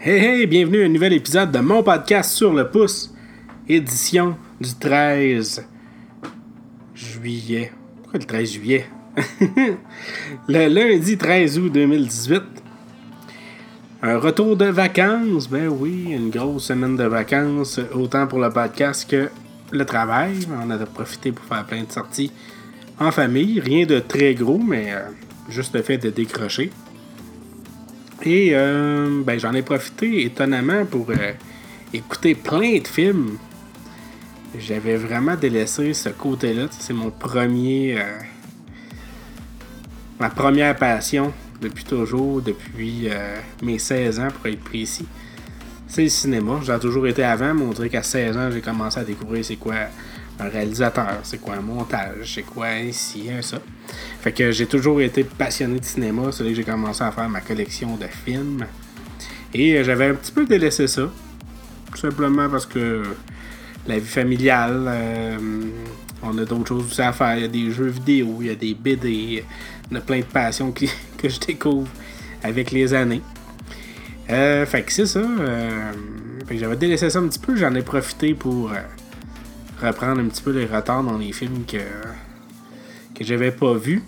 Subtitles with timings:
[0.00, 3.12] Hey hey, bienvenue à un nouvel épisode de mon podcast sur le pouce,
[3.68, 5.66] édition du 13
[6.94, 7.72] juillet.
[7.96, 8.86] Pourquoi le 13 juillet?
[10.48, 12.42] le lundi 13 août 2018.
[14.02, 19.10] Un retour de vacances, ben oui, une grosse semaine de vacances, autant pour le podcast
[19.10, 19.28] que
[19.72, 20.36] le travail.
[20.64, 22.30] On a profité pour faire plein de sorties
[23.00, 23.58] en famille.
[23.58, 25.08] Rien de très gros, mais euh,
[25.48, 26.70] juste le fait de décrocher.
[28.22, 31.32] Et euh, ben, j'en ai profité étonnamment pour euh,
[31.92, 33.38] écouter plein de films.
[34.58, 36.66] J'avais vraiment délaissé ce côté-là.
[36.70, 37.96] C'est mon premier.
[37.98, 38.18] Euh,
[40.18, 43.08] ma première passion depuis toujours, depuis
[43.62, 45.06] mes 16 ans pour être précis.
[45.88, 46.60] C'est le cinéma.
[46.64, 49.56] J'ai toujours été avant, mais on dirait qu'à 16 ans, j'ai commencé à découvrir c'est
[49.56, 49.74] quoi
[50.40, 53.58] un réalisateur, c'est quoi un montage, c'est quoi ici, un ça.
[54.20, 57.28] Fait que j'ai toujours été passionné de cinéma, c'est là que j'ai commencé à faire
[57.28, 58.64] ma collection de films.
[59.54, 61.10] Et euh, j'avais un petit peu délaissé ça.
[61.90, 63.02] Tout simplement parce que
[63.86, 65.38] la vie familiale, euh,
[66.22, 67.36] on a d'autres choses aussi à faire.
[67.36, 70.18] Il y a des jeux vidéo, il y a des BD, il y a plein
[70.20, 70.72] de passions
[71.18, 71.88] que je découvre
[72.42, 73.22] avec les années.
[74.30, 75.22] Euh, fait que c'est ça.
[76.50, 78.70] j'avais délaissé ça un petit peu, j'en ai profité pour
[79.80, 81.78] reprendre un petit peu les retards dans les films que,
[83.14, 84.02] que j'avais pas vus.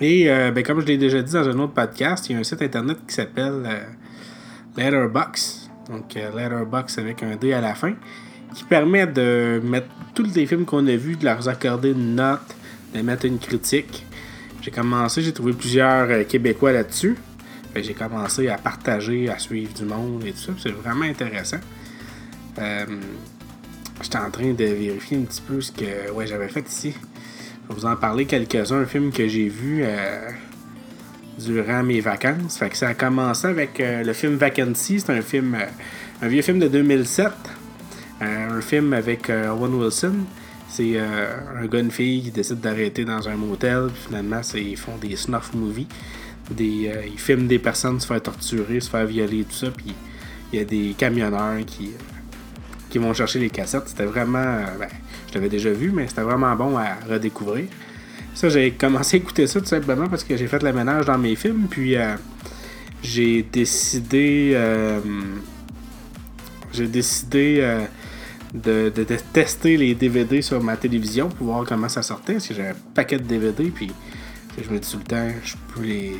[0.00, 2.38] Et euh, ben, comme je l'ai déjà dit dans un autre podcast, il y a
[2.38, 3.84] un site internet qui s'appelle euh,
[4.76, 5.70] Letterbox.
[5.88, 7.94] Donc euh, Letterbox avec un D à la fin.
[8.54, 12.54] Qui permet de mettre tous les films qu'on a vus, de leur accorder une note,
[12.94, 14.06] de mettre une critique.
[14.62, 17.16] J'ai commencé, j'ai trouvé plusieurs Québécois là-dessus.
[17.74, 20.52] J'ai commencé à partager, à suivre du monde et tout ça.
[20.58, 21.58] C'est vraiment intéressant.
[24.02, 26.92] J'étais en train de vérifier un petit peu ce que ouais, j'avais fait ici.
[27.68, 30.30] Je vais vous en parler quelques-uns, un film que j'ai vu euh,
[31.38, 32.58] durant mes vacances.
[32.58, 35.00] Fait que ça a commencé avec euh, le film Vacancy.
[35.00, 35.66] C'est un film, euh,
[36.22, 37.28] un vieux film de 2007.
[38.20, 40.14] un film avec Owen Wilson.
[40.68, 43.88] C'est un gars, une fille qui décide d'arrêter dans un motel.
[43.94, 45.88] finalement, ils font des snuff movies.
[46.50, 49.70] Des, ils filment des personnes se faire torturer, se faire violer, tout ça.
[49.70, 49.94] Puis
[50.52, 51.90] il y a des camionneurs qui
[52.96, 53.88] qui vont chercher les cassettes.
[53.88, 54.38] C'était vraiment.
[54.38, 54.88] Euh, ben,
[55.28, 57.66] je l'avais déjà vu, mais c'était vraiment bon à redécouvrir.
[58.34, 61.18] Ça, j'ai commencé à écouter ça tout simplement parce que j'ai fait le ménage dans
[61.18, 61.66] mes films.
[61.68, 62.14] Puis euh,
[63.02, 64.52] j'ai décidé.
[64.54, 65.00] Euh,
[66.72, 67.78] j'ai décidé
[68.54, 68.90] de,
[69.32, 72.34] tester les DVD sur ma télévision pour voir comment ça sortait.
[72.34, 73.64] Parce que j'ai un paquet de DVD.
[73.64, 73.90] Puis
[74.62, 76.16] je me dis tout le temps, je peux les.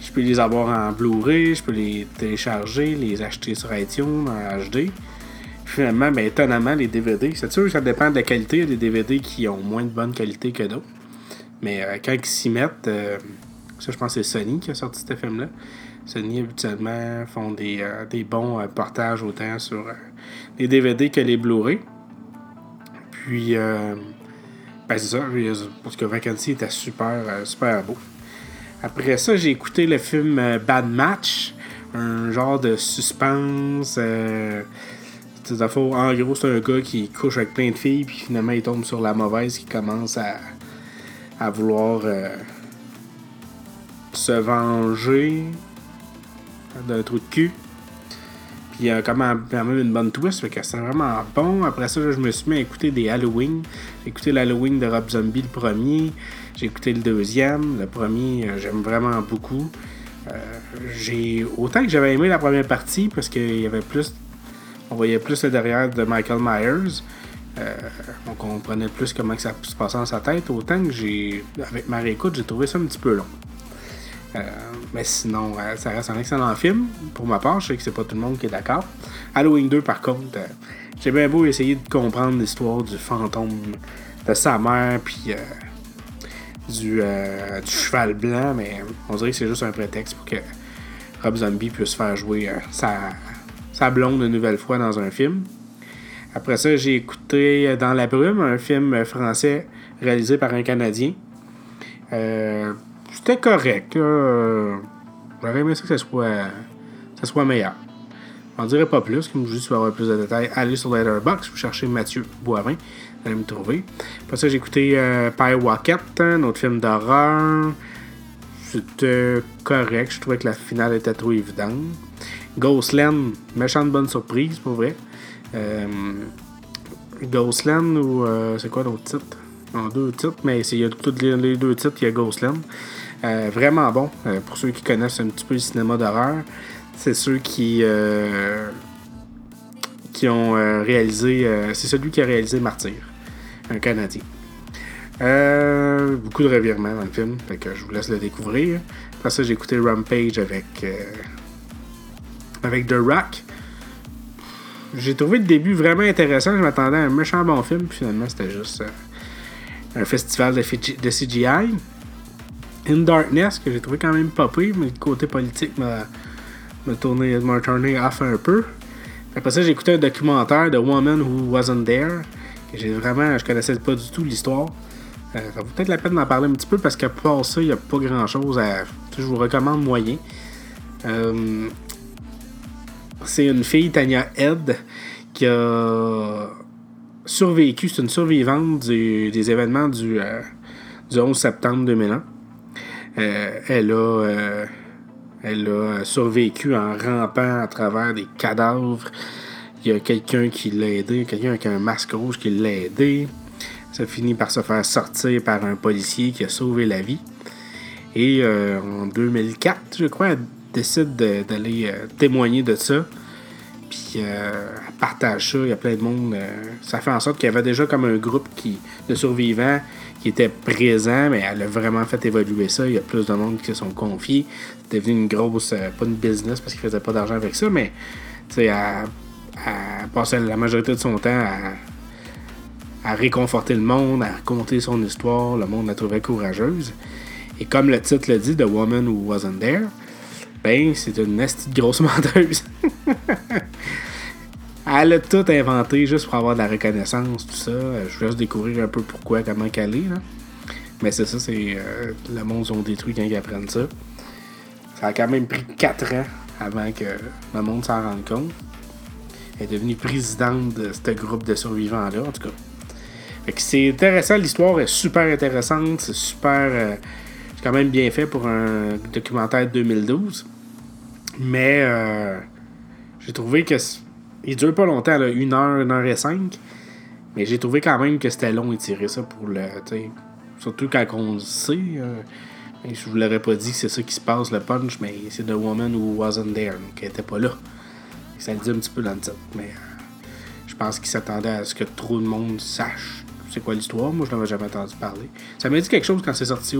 [0.00, 4.58] Je peux les avoir en Blu-ray, je peux les télécharger, les acheter sur iTunes en
[4.58, 4.90] HD
[5.64, 8.58] finalement, ben, étonnamment, les DVD, c'est sûr que ça dépend de la qualité.
[8.58, 10.86] Il y a des DVD qui ont moins de bonne qualité que d'autres.
[11.62, 13.18] Mais euh, quand ils s'y mettent, euh,
[13.78, 15.48] ça, je pense que c'est Sony qui a sorti ce film-là.
[16.06, 19.86] Sony, habituellement, font des, euh, bons portages autant sur
[20.58, 21.80] les DVD que les Blu-ray.
[23.10, 25.24] Puis, ben, c'est ça,
[25.82, 27.96] parce que Vacancy était super, super beau.
[28.82, 31.54] Après ça, j'ai écouté le film Bad Match,
[31.94, 33.98] un genre de suspense
[35.50, 38.84] en gros, c'est un gars qui couche avec plein de filles, puis finalement, il tombe
[38.84, 40.36] sur la mauvaise qui commence à,
[41.40, 42.36] à vouloir euh,
[44.12, 45.44] se venger
[46.88, 47.52] d'un trou de cul.
[48.72, 51.62] Puis il y a quand même, une bonne twist, fait que c'est vraiment bon.
[51.62, 53.62] Après ça, je me suis mis à écouter des Halloween.
[54.02, 56.12] J'ai écouté l'Halloween de Rob Zombie le premier.
[56.56, 57.78] J'ai écouté le deuxième.
[57.78, 59.70] Le premier, euh, j'aime vraiment beaucoup.
[60.28, 60.38] Euh,
[60.96, 64.12] j'ai autant que j'avais aimé la première partie parce qu'il y avait plus
[64.90, 67.02] on voyait plus le derrière de Michael Myers.
[67.58, 67.74] Euh,
[68.26, 70.50] on comprenait plus comment ça se passait dans sa tête.
[70.50, 73.26] Autant que j'ai, avec ma réécoute, j'ai trouvé ça un petit peu long.
[74.34, 74.42] Euh,
[74.92, 76.86] mais sinon, euh, ça reste un excellent film.
[77.14, 78.84] Pour ma part, je sais que c'est pas tout le monde qui est d'accord.
[79.34, 80.38] Halloween 2, par contre,
[81.00, 83.72] j'ai bien beau essayer de comprendre l'histoire du fantôme
[84.26, 85.34] de sa mère, puis
[86.68, 90.36] du, du, cheval blanc, mais on dirait que c'est juste un prétexte pour que
[91.22, 93.10] Rob Zombie puisse faire jouer sa,
[93.74, 95.42] sa blonde une nouvelle fois dans un film.
[96.34, 99.66] Après ça, j'ai écouté Dans la brume, un film français
[100.00, 101.12] réalisé par un Canadien.
[102.12, 102.72] Euh,
[103.12, 103.92] c'était correct.
[103.94, 106.48] J'aurais aimé ça que ça soit,
[107.20, 107.74] ça soit meilleur.
[108.56, 111.50] On dirait pas plus, comme je dis, vous avoir plus de détails, allez sur Letterboxd,
[111.50, 113.82] vous cherchez Mathieu Boivin, vous allez me trouver.
[114.22, 117.72] Après ça, j'ai écouté euh, Pie un autre film d'horreur.
[118.62, 121.72] C'était correct, je trouvais que la finale était trop évidente.
[122.58, 124.94] Ghostland, méchante bonne surprise, pour vrai.
[125.54, 125.86] Euh,
[127.22, 129.36] Ghostland ou euh, c'est quoi l'autre titre?
[129.72, 132.58] Non, deux titres, mais il y a tous les, deux titres, il y a Ghostland.
[133.24, 134.10] Euh, vraiment bon,
[134.46, 136.36] pour ceux qui connaissent un petit peu le cinéma d'horreur.
[136.96, 137.82] C'est ceux qui.
[140.12, 141.48] qui ont réalisé.
[141.72, 142.92] c'est celui qui a réalisé Martyr,
[143.68, 144.22] un Canadien.
[145.18, 148.80] beaucoup de revirements dans le film, fait que je vous laisse le découvrir.
[149.14, 150.84] Après ça, j'ai écouté Rampage avec,
[152.64, 153.42] avec The Rock.
[154.96, 156.56] J'ai trouvé le début vraiment intéressant.
[156.56, 160.62] Je m'attendais à un méchant bon film, puis finalement, c'était juste euh, un festival de,
[160.62, 161.74] CGI.
[162.86, 166.06] In Darkness, que j'ai trouvé quand même pas mais le côté politique m'a
[167.00, 168.64] tourné, tourné off un peu.
[169.34, 172.22] Après ça, j'ai écouté un documentaire de Woman Who Wasn't There.
[172.70, 174.68] Que j'ai vraiment, je connaissais pas du tout l'histoire.
[175.34, 177.60] Euh, ça vaut peut-être la peine d'en parler un petit peu parce que pour ça,
[177.60, 178.84] il n'y a pas grand chose à.
[179.16, 180.16] Je vous recommande moyen.
[181.06, 181.68] Euh,
[183.26, 184.76] c'est une fille, Tania Head,
[185.32, 186.48] qui a
[187.24, 187.88] survécu.
[187.88, 192.22] C'est une survivante des événements du, 11 euh, septembre 2001.
[193.18, 193.94] Euh, elle a.
[193.94, 194.66] Euh,
[195.46, 199.10] elle a survécu en rampant à travers des cadavres.
[199.84, 203.28] Il y a quelqu'un qui l'a aidé, quelqu'un avec un masque rouge qui l'a aidé.
[203.92, 207.18] Ça finit par se faire sortir par un policier qui a sauvé la vie.
[208.16, 210.36] Et en 2004, je crois,
[210.74, 213.06] décide d'aller témoigner de ça.
[213.94, 216.34] Puis euh, elle partage ça, il y a plein de monde.
[216.34, 216.48] Euh,
[216.82, 218.48] ça fait en sorte qu'il y avait déjà comme un groupe
[219.08, 219.80] de survivants
[220.20, 222.86] qui était présent, mais elle a vraiment fait évoluer ça.
[222.86, 224.46] Il y a plus de monde qui se sont confiés.
[224.90, 227.70] C'est devenu une grosse, euh, pas une business parce qu'il faisait pas d'argent avec ça,
[227.70, 227.92] mais
[228.56, 231.44] elle, elle passait la majorité de son temps
[233.04, 235.56] à réconforter le monde, à raconter son histoire.
[235.56, 236.92] Le monde la trouvait courageuse.
[237.60, 239.84] Et comme le titre le dit, The Woman Who Wasn't There,
[240.64, 242.64] ben, c'est une nasty grosse menteuse.
[244.86, 247.72] elle a tout inventé juste pour avoir de la reconnaissance, tout ça.
[248.08, 250.08] Je vais juste découvrir un peu pourquoi, comment qu'elle est.
[250.08, 250.16] Là.
[251.02, 253.86] Mais c'est ça, c'est euh, le monde ont détruit quand ils apprennent ça.
[254.98, 256.24] Ça a quand même pris 4 ans
[256.60, 257.04] avant que
[257.54, 258.50] le monde s'en rende compte.
[259.60, 263.52] Elle est devenue présidente de ce groupe de survivants-là, en tout cas.
[263.58, 266.70] c'est intéressant, l'histoire est super intéressante, c'est super.
[266.70, 266.94] Euh,
[267.54, 270.46] c'est quand même bien fait pour un documentaire de 2012.
[271.38, 272.40] Mais euh,
[273.20, 273.76] j'ai trouvé que.
[274.46, 276.58] Il dure pas longtemps, là, une heure, une heure et cinq.
[277.34, 279.62] Mais j'ai trouvé quand même que c'était long étirer ça pour le.
[280.58, 281.78] Surtout quand on le sait.
[281.96, 282.20] Euh,
[282.84, 285.44] je vous l'aurais pas dit que c'est ça qui se passe, le punch, mais c'est
[285.44, 287.52] The Woman Who Wasn't There, donc elle était pas là.
[288.38, 289.36] Ça le dit un petit peu dans le titre.
[289.56, 290.26] Mais euh,
[290.66, 294.12] je pense qu'il s'attendait à ce que trop de monde sache c'est quoi l'histoire.
[294.12, 295.30] Moi, je n'avais jamais entendu parler.
[295.58, 296.76] Ça m'a dit quelque chose quand c'est sorti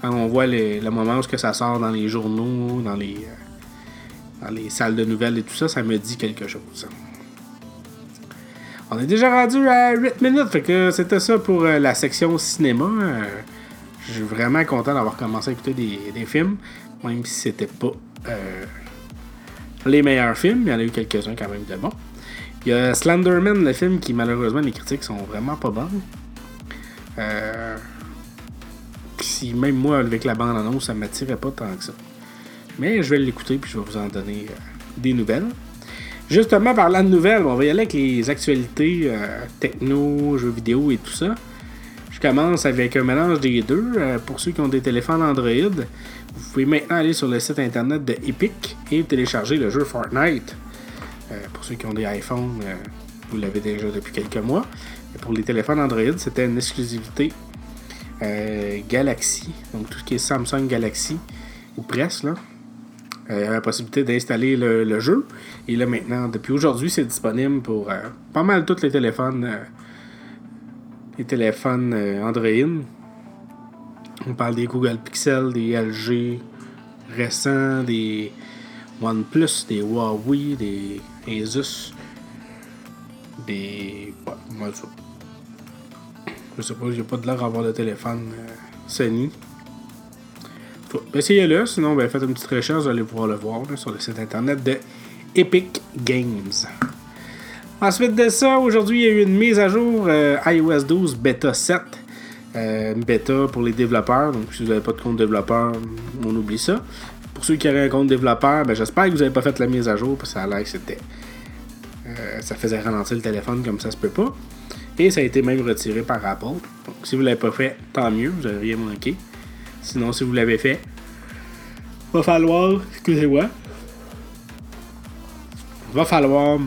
[0.00, 3.16] Quand on voit le moment où ça sort dans les journaux, dans les.
[3.16, 3.51] Euh,
[4.42, 6.86] dans les salles de nouvelles et tout ça, ça me dit quelque chose.
[8.90, 12.36] On est déjà rendu à 8 minutes, fait que c'était ça pour euh, la section
[12.36, 12.84] cinéma.
[12.84, 13.22] Euh,
[14.06, 16.56] je suis vraiment content d'avoir commencé à écouter des, films,
[17.02, 17.92] même si c'était pas
[18.28, 18.64] euh,
[19.86, 21.92] les meilleurs films, il y en a eu quelques-uns quand même de bons.
[22.66, 26.00] Il y a Slenderman, le film qui malheureusement les critiques sont vraiment pas bonnes.
[29.20, 31.92] si même moi avec la bande annonce, ça m'attirait pas tant que ça.
[32.78, 34.54] Mais je vais l'écouter puis je vais vous en donner euh,
[34.96, 35.46] des nouvelles.
[36.30, 40.90] Justement, parlant de nouvelles, on va y aller avec les actualités euh, techno, jeux vidéo
[40.90, 41.34] et tout ça.
[42.10, 43.92] Je commence avec un mélange des deux.
[43.96, 45.70] Euh, pour ceux qui ont des téléphones Android,
[46.34, 50.56] vous pouvez maintenant aller sur le site internet de Epic et télécharger le jeu Fortnite.
[51.52, 52.60] pour ceux qui ont des iPhones,
[53.30, 54.66] vous l'avez déjà depuis quelques mois.
[55.20, 57.32] pour les téléphones Android, c'était une exclusivité
[58.88, 61.18] Galaxy, donc tout ce qui est Samsung Galaxy,
[61.76, 62.34] ou presque là.
[63.21, 65.26] Euh, il y avait la possibilité d'installer le, jeu.
[65.68, 69.64] Et là, maintenant, depuis aujourd'hui, c'est disponible pour euh, pas mal tous les téléphones, euh,
[71.18, 72.82] les téléphones Android.
[74.26, 76.38] On parle des Google Pixel, des LG
[77.16, 78.32] récents, des
[79.00, 81.00] OnePlus, des Huawei, des
[81.42, 81.92] Asus,
[83.46, 84.14] des.
[84.60, 84.70] Ouais,
[86.56, 88.32] Je sais pas, j'ai pas de l'air d'avoir de téléphone
[88.86, 89.30] Sony.
[91.14, 94.18] Essayez-le, sinon ben, faites une petite recherche, vous allez pouvoir le voir sur le site
[94.18, 94.76] internet de
[95.34, 96.50] Epic Games.
[97.80, 101.16] Ensuite de ça, aujourd'hui, il y a eu une mise à jour euh, iOS 12
[101.16, 101.80] Beta 7.
[102.54, 104.30] Euh, bêta pour les développeurs.
[104.30, 105.72] Donc, si vous n'avez pas de compte développeur,
[106.24, 106.82] on oublie ça.
[107.32, 109.66] Pour ceux qui auraient un compte développeur, ben, j'espère que vous n'avez pas fait la
[109.66, 110.98] mise à jour parce que ça a l'air que c'était.
[112.06, 114.34] Euh, ça faisait ralentir le téléphone comme ça se peut pas.
[114.98, 116.44] Et ça a été même retiré par Apple.
[116.44, 119.16] Donc, si vous ne l'avez pas fait, tant mieux, vous n'avez rien manqué.
[119.82, 120.80] Sinon, si vous l'avez fait,
[122.12, 123.46] va falloir, excusez-moi,
[125.92, 126.58] va falloir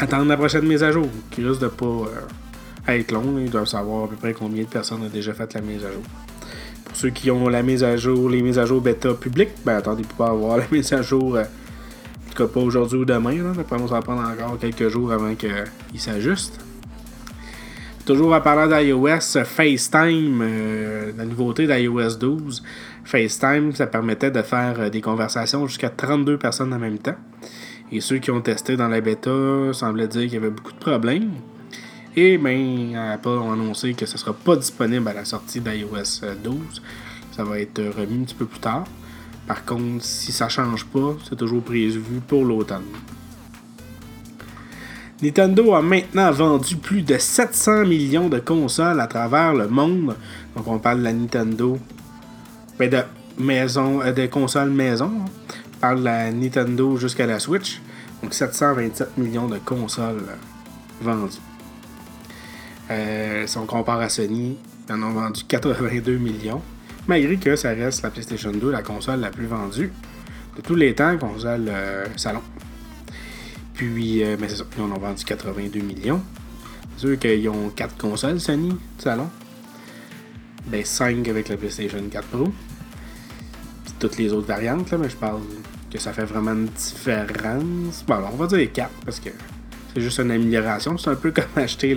[0.00, 3.38] attendre la prochaine mise à jour, qui risque de pas euh, être long.
[3.38, 5.92] Ils doivent savoir à peu près combien de personnes ont déjà fait la mise à
[5.92, 6.02] jour.
[6.84, 9.76] Pour ceux qui ont la mise à jour, les mises à jour bêta publiques, ben
[9.76, 11.44] attendez pour avoir la mise à jour euh,
[12.38, 13.42] tout cas, pas aujourd'hui ou demain.
[13.42, 13.52] Là.
[13.54, 16.60] D'après moi, ça va prendre encore quelques jours avant qu'il s'ajuste.
[18.08, 22.62] Toujours en parlant d'iOS, FaceTime, euh, la nouveauté d'iOS 12.
[23.04, 27.16] FaceTime, ça permettait de faire euh, des conversations jusqu'à 32 personnes en même temps.
[27.92, 29.30] Et ceux qui ont testé dans la bêta
[29.74, 31.32] semblaient dire qu'il y avait beaucoup de problèmes.
[32.16, 36.24] Et bien, Apple a annoncé que ce ne sera pas disponible à la sortie d'iOS
[36.42, 36.56] 12.
[37.32, 38.84] Ça va être remis un petit peu plus tard.
[39.46, 42.84] Par contre, si ça change pas, c'est toujours prévu pour l'automne.
[45.20, 50.14] Nintendo a maintenant vendu plus de 700 millions de consoles à travers le monde.
[50.54, 51.76] Donc on parle de la Nintendo,
[52.78, 53.02] ben de
[53.36, 55.10] maison, euh, consoles maison.
[55.20, 55.24] Hein.
[55.74, 57.80] On parle de la Nintendo jusqu'à la Switch.
[58.22, 60.22] Donc 727 millions de consoles
[61.00, 61.38] vendues.
[62.90, 64.56] Euh, si on compare à Sony,
[64.88, 66.62] ils en ont vendu 82 millions.
[67.08, 69.90] Malgré que ça reste la PlayStation 2, la console la plus vendue
[70.56, 72.42] de tous les temps, console euh, salon.
[73.78, 76.20] Puis, euh, c'est ça, ils en ont vendu 82 millions.
[76.96, 79.30] C'est sûr qu'ils ont 4 consoles Sony, salon.
[80.66, 82.52] Ben, 5 avec la PlayStation 4 Pro.
[83.84, 85.42] Puis toutes les autres variantes, là, mais je parle
[85.92, 88.04] que ça fait vraiment une différence.
[88.04, 89.30] Bon, on va dire 4 parce que
[89.94, 90.98] c'est juste une amélioration.
[90.98, 91.96] C'est un peu comme acheter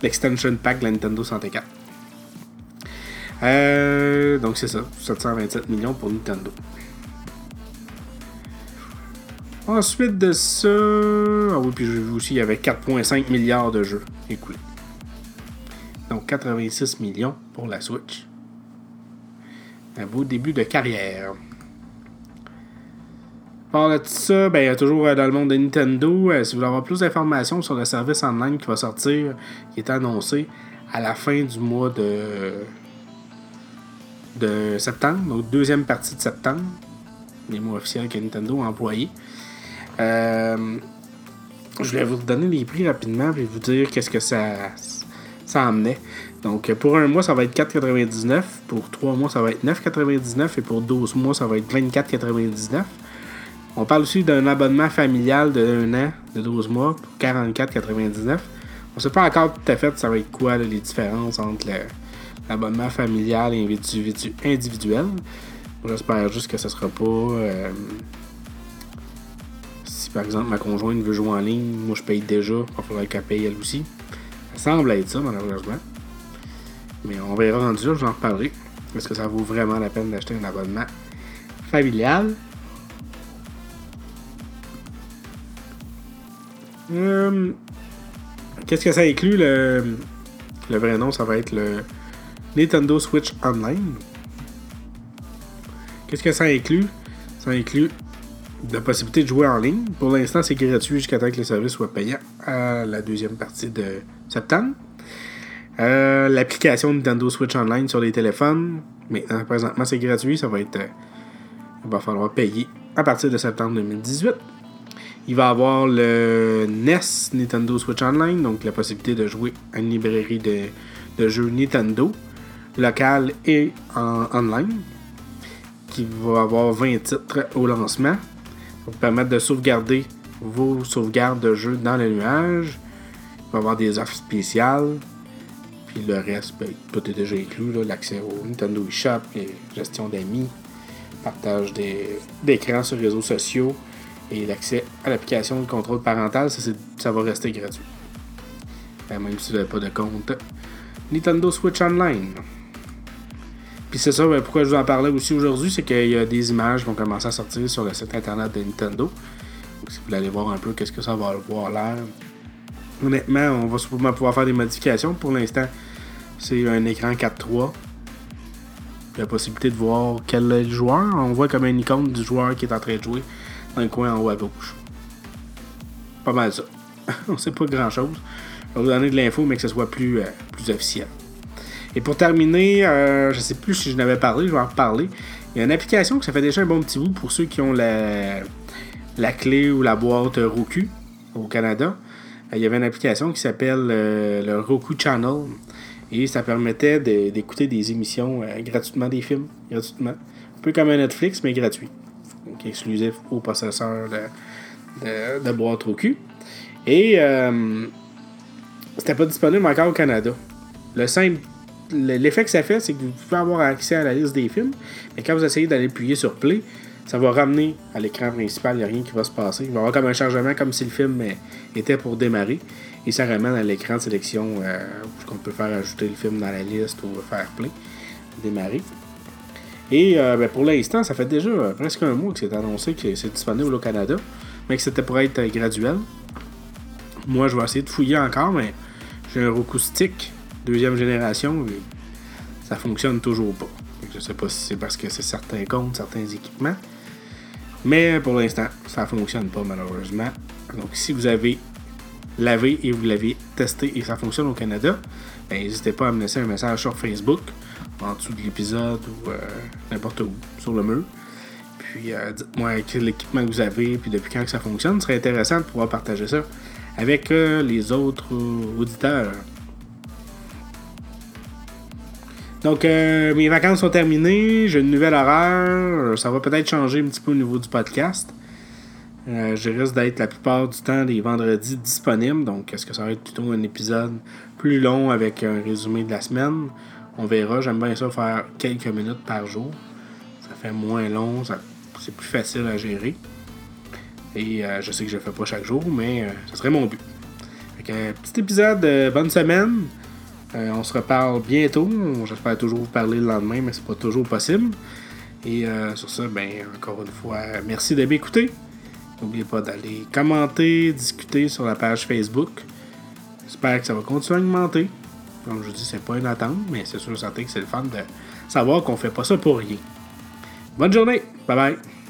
[0.00, 1.66] l'extension pack de la Nintendo 64.
[3.42, 6.52] Euh, donc c'est ça, 727 millions pour Nintendo.
[9.66, 10.68] Ensuite de ça.
[10.68, 14.58] Ah oui, puis aussi, il y avait 4,5 milliards de jeux écoulés.
[16.10, 18.26] Donc 86 millions pour la Switch.
[19.96, 21.34] Un beau début de carrière.
[23.70, 26.44] Par de ça, ben, il y a toujours euh, dans le monde de Nintendo, euh,
[26.44, 29.34] si vous voulez avoir plus d'informations sur le service online qui va sortir,
[29.72, 30.46] qui est annoncé
[30.92, 32.52] à la fin du mois de,
[34.38, 36.60] de septembre, donc deuxième partie de septembre,
[37.48, 39.08] les mois officiels que Nintendo a employés.
[40.00, 40.76] Euh,
[41.80, 44.70] je vais vous donner les prix rapidement et vous dire qu'est-ce que ça,
[45.46, 45.98] ça amenait.
[46.42, 48.42] Donc, pour un mois, ça va être 4,99.
[48.66, 50.58] Pour trois mois, ça va être 9,99.
[50.58, 52.82] Et pour 12 mois, ça va être 24,99.
[53.76, 58.38] On parle aussi d'un abonnement familial de 1 an, de 12 mois, pour 44,99.
[58.94, 61.66] On ne sait pas encore tout à fait ça va être quoi les différences entre
[62.48, 63.78] l'abonnement familial et
[64.44, 65.06] individuel.
[65.88, 67.04] J'espère juste que ce sera pas.
[67.04, 67.70] Euh,
[70.12, 73.22] par exemple ma conjointe veut jouer en ligne, moi je paye déjà, il falloir qu'elle
[73.22, 73.84] paye elle aussi.
[74.54, 75.78] Ça semble être ça, malheureusement.
[77.04, 78.52] Mais on verra rendu là, j'en reparlerai.
[78.94, 80.84] Est-ce que ça vaut vraiment la peine d'acheter un abonnement
[81.70, 82.34] familial?
[86.92, 87.52] Euh,
[88.66, 89.96] qu'est-ce que ça inclut le,
[90.68, 91.82] le vrai nom, ça va être le
[92.56, 93.94] Nintendo Switch Online.
[96.06, 96.86] Qu'est-ce que ça inclut?
[97.38, 97.90] Ça inclut
[98.70, 99.84] la possibilité de jouer en ligne.
[99.98, 103.70] Pour l'instant, c'est gratuit jusqu'à temps que le service soit payant à la deuxième partie
[103.70, 104.74] de septembre.
[105.80, 108.82] Euh, l'application Nintendo Switch Online sur les téléphones.
[109.10, 110.38] Maintenant, présentement, c'est gratuit.
[110.38, 110.76] Ça va être.
[110.76, 110.86] Euh,
[111.84, 114.34] il va falloir payer à partir de septembre 2018.
[115.28, 117.00] Il va avoir le NES
[117.34, 120.66] Nintendo Switch Online, donc la possibilité de jouer à une librairie de,
[121.18, 122.12] de jeux Nintendo,
[122.76, 124.80] local et en online,
[125.88, 128.16] qui va avoir 20 titres au lancement
[128.86, 130.04] vous permettre de sauvegarder
[130.40, 132.78] vos sauvegardes de jeu dans le nuage.
[133.38, 134.98] Il va y avoir des offres spéciales.
[135.86, 137.72] Puis le reste, ben, tout est déjà inclus.
[137.84, 140.48] L'accès au Nintendo eShop, les gestions d'amis,
[141.22, 141.72] partage
[142.42, 143.74] d'écrans sur les réseaux sociaux
[144.30, 147.84] et l'accès à l'application de contrôle parental, ça, ça va rester gratuit.
[149.08, 150.32] Ben, même si vous n'avez pas de compte
[151.10, 152.32] Nintendo Switch Online.
[153.92, 156.48] Puis c'est ça, pourquoi je vous en parlais aussi aujourd'hui, c'est qu'il y a des
[156.48, 159.04] images qui vont commencer à sortir sur le site internet de Nintendo.
[159.04, 161.98] Donc si vous voulez aller voir un peu qu'est-ce que ça va avoir l'air.
[163.04, 165.12] Honnêtement, on va sûrement pouvoir faire des modifications.
[165.12, 165.66] Pour l'instant,
[166.38, 167.70] c'est un écran 4.3.
[169.18, 171.14] La possibilité de voir quel est le joueur.
[171.14, 173.22] On voit comme une icône du joueur qui est en train de jouer
[173.76, 174.74] dans le coin en haut à gauche.
[176.24, 176.62] Pas mal ça.
[177.28, 178.16] on sait pas grand chose.
[178.70, 181.08] Je vais vous donner de l'info, mais que ce soit plus, euh, plus officiel.
[181.94, 185.08] Et pour terminer, euh, je sais plus si je n'avais parlé, je vais en reparler.
[185.54, 187.44] Il y a une application que ça fait déjà un bon petit bout pour ceux
[187.44, 188.40] qui ont la,
[189.18, 190.88] la clé ou la boîte Roku
[191.34, 191.96] au Canada.
[192.52, 195.44] Euh, il y avait une application qui s'appelle euh, le Roku Channel.
[196.10, 200.10] Et ça permettait d'écouter des émissions gratuitement, des films gratuitement.
[200.10, 201.88] Un peu comme un Netflix, mais gratuit.
[202.46, 206.18] Donc exclusif aux possesseurs de, de, boîte Roku.
[206.86, 207.18] Et
[208.98, 210.34] c'était pas disponible encore au Canada.
[210.94, 211.38] Le simple
[211.90, 214.72] l'effet que ça fait, c'est que vous pouvez avoir accès à la liste des films,
[215.16, 216.62] mais quand vous essayez d'aller appuyer sur Play,
[217.06, 219.64] ça va ramener à l'écran principal, il n'y a rien qui va se passer.
[219.64, 221.22] Il va y avoir comme un chargement, comme si le film
[221.74, 222.58] était pour démarrer.
[223.06, 224.78] Et ça ramène à l'écran de sélection euh,
[225.28, 227.70] où on peut faire ajouter le film dans la liste ou faire play,
[228.42, 228.80] démarrer.
[229.90, 233.14] Et euh, ben, pour l'instant, ça fait déjà presque un mois que c'est annoncé que
[233.14, 234.16] c'est disponible au Canada,
[234.68, 235.96] mais que c'était pour être graduel.
[237.26, 238.72] Moi, je vais essayer de fouiller encore, mais
[239.34, 239.78] j'ai un Roku
[240.64, 241.66] deuxième génération
[242.64, 243.68] ça fonctionne toujours pas.
[244.14, 246.76] Je sais pas si c'est parce que c'est certains comptes, certains équipements.
[247.84, 250.30] Mais pour l'instant, ça ne fonctionne pas malheureusement.
[250.74, 251.58] Donc si vous avez
[252.38, 254.98] lavé et vous l'avez testé et ça fonctionne au Canada,
[255.50, 257.40] ben, n'hésitez pas à me laisser un message sur Facebook,
[258.00, 259.38] en dessous de l'épisode ou euh,
[259.90, 261.02] n'importe où, sur le mur.
[261.78, 265.00] Puis euh, dites-moi quel équipement que vous avez puis depuis quand que ça fonctionne.
[265.00, 266.42] Ce serait intéressant de pouvoir partager ça
[266.96, 268.32] avec euh, les autres
[268.78, 269.32] auditeurs.
[272.64, 274.68] Donc, euh, mes vacances sont terminées.
[274.68, 276.16] J'ai une nouvelle horaire.
[276.16, 278.32] Ça va peut-être changer un petit peu au niveau du podcast.
[279.28, 282.44] Euh, je risque d'être la plupart du temps les vendredis disponibles.
[282.44, 284.12] Donc, est-ce que ça va être plutôt un épisode
[284.58, 286.68] plus long avec un résumé de la semaine?
[287.18, 287.60] On verra.
[287.60, 289.72] J'aime bien ça faire quelques minutes par jour.
[290.42, 291.42] Ça fait moins long.
[291.98, 293.16] c'est plus facile à gérer.
[294.36, 296.86] Et euh, je sais que je le fais pas chaque jour, mais ce serait mon
[296.86, 297.00] but.
[297.84, 299.88] Fait petit épisode, bonne semaine.
[300.54, 301.88] Euh, on se reparle bientôt.
[302.26, 304.74] J'espère toujours vous parler le lendemain, mais c'est pas toujours possible.
[305.44, 308.50] Et euh, sur ça, ben, encore une fois, merci de m'écouter.
[309.20, 312.50] N'oubliez pas d'aller commenter, discuter sur la page Facebook.
[313.46, 314.88] J'espère que ça va continuer à augmenter.
[315.44, 317.66] Comme je vous dis, c'est pas une attente, mais c'est sûr certain que c'est le
[317.66, 317.98] fun de
[318.48, 319.76] savoir qu'on fait pas ça pour rien.
[320.78, 321.22] Bonne journée.
[321.46, 322.01] Bye bye.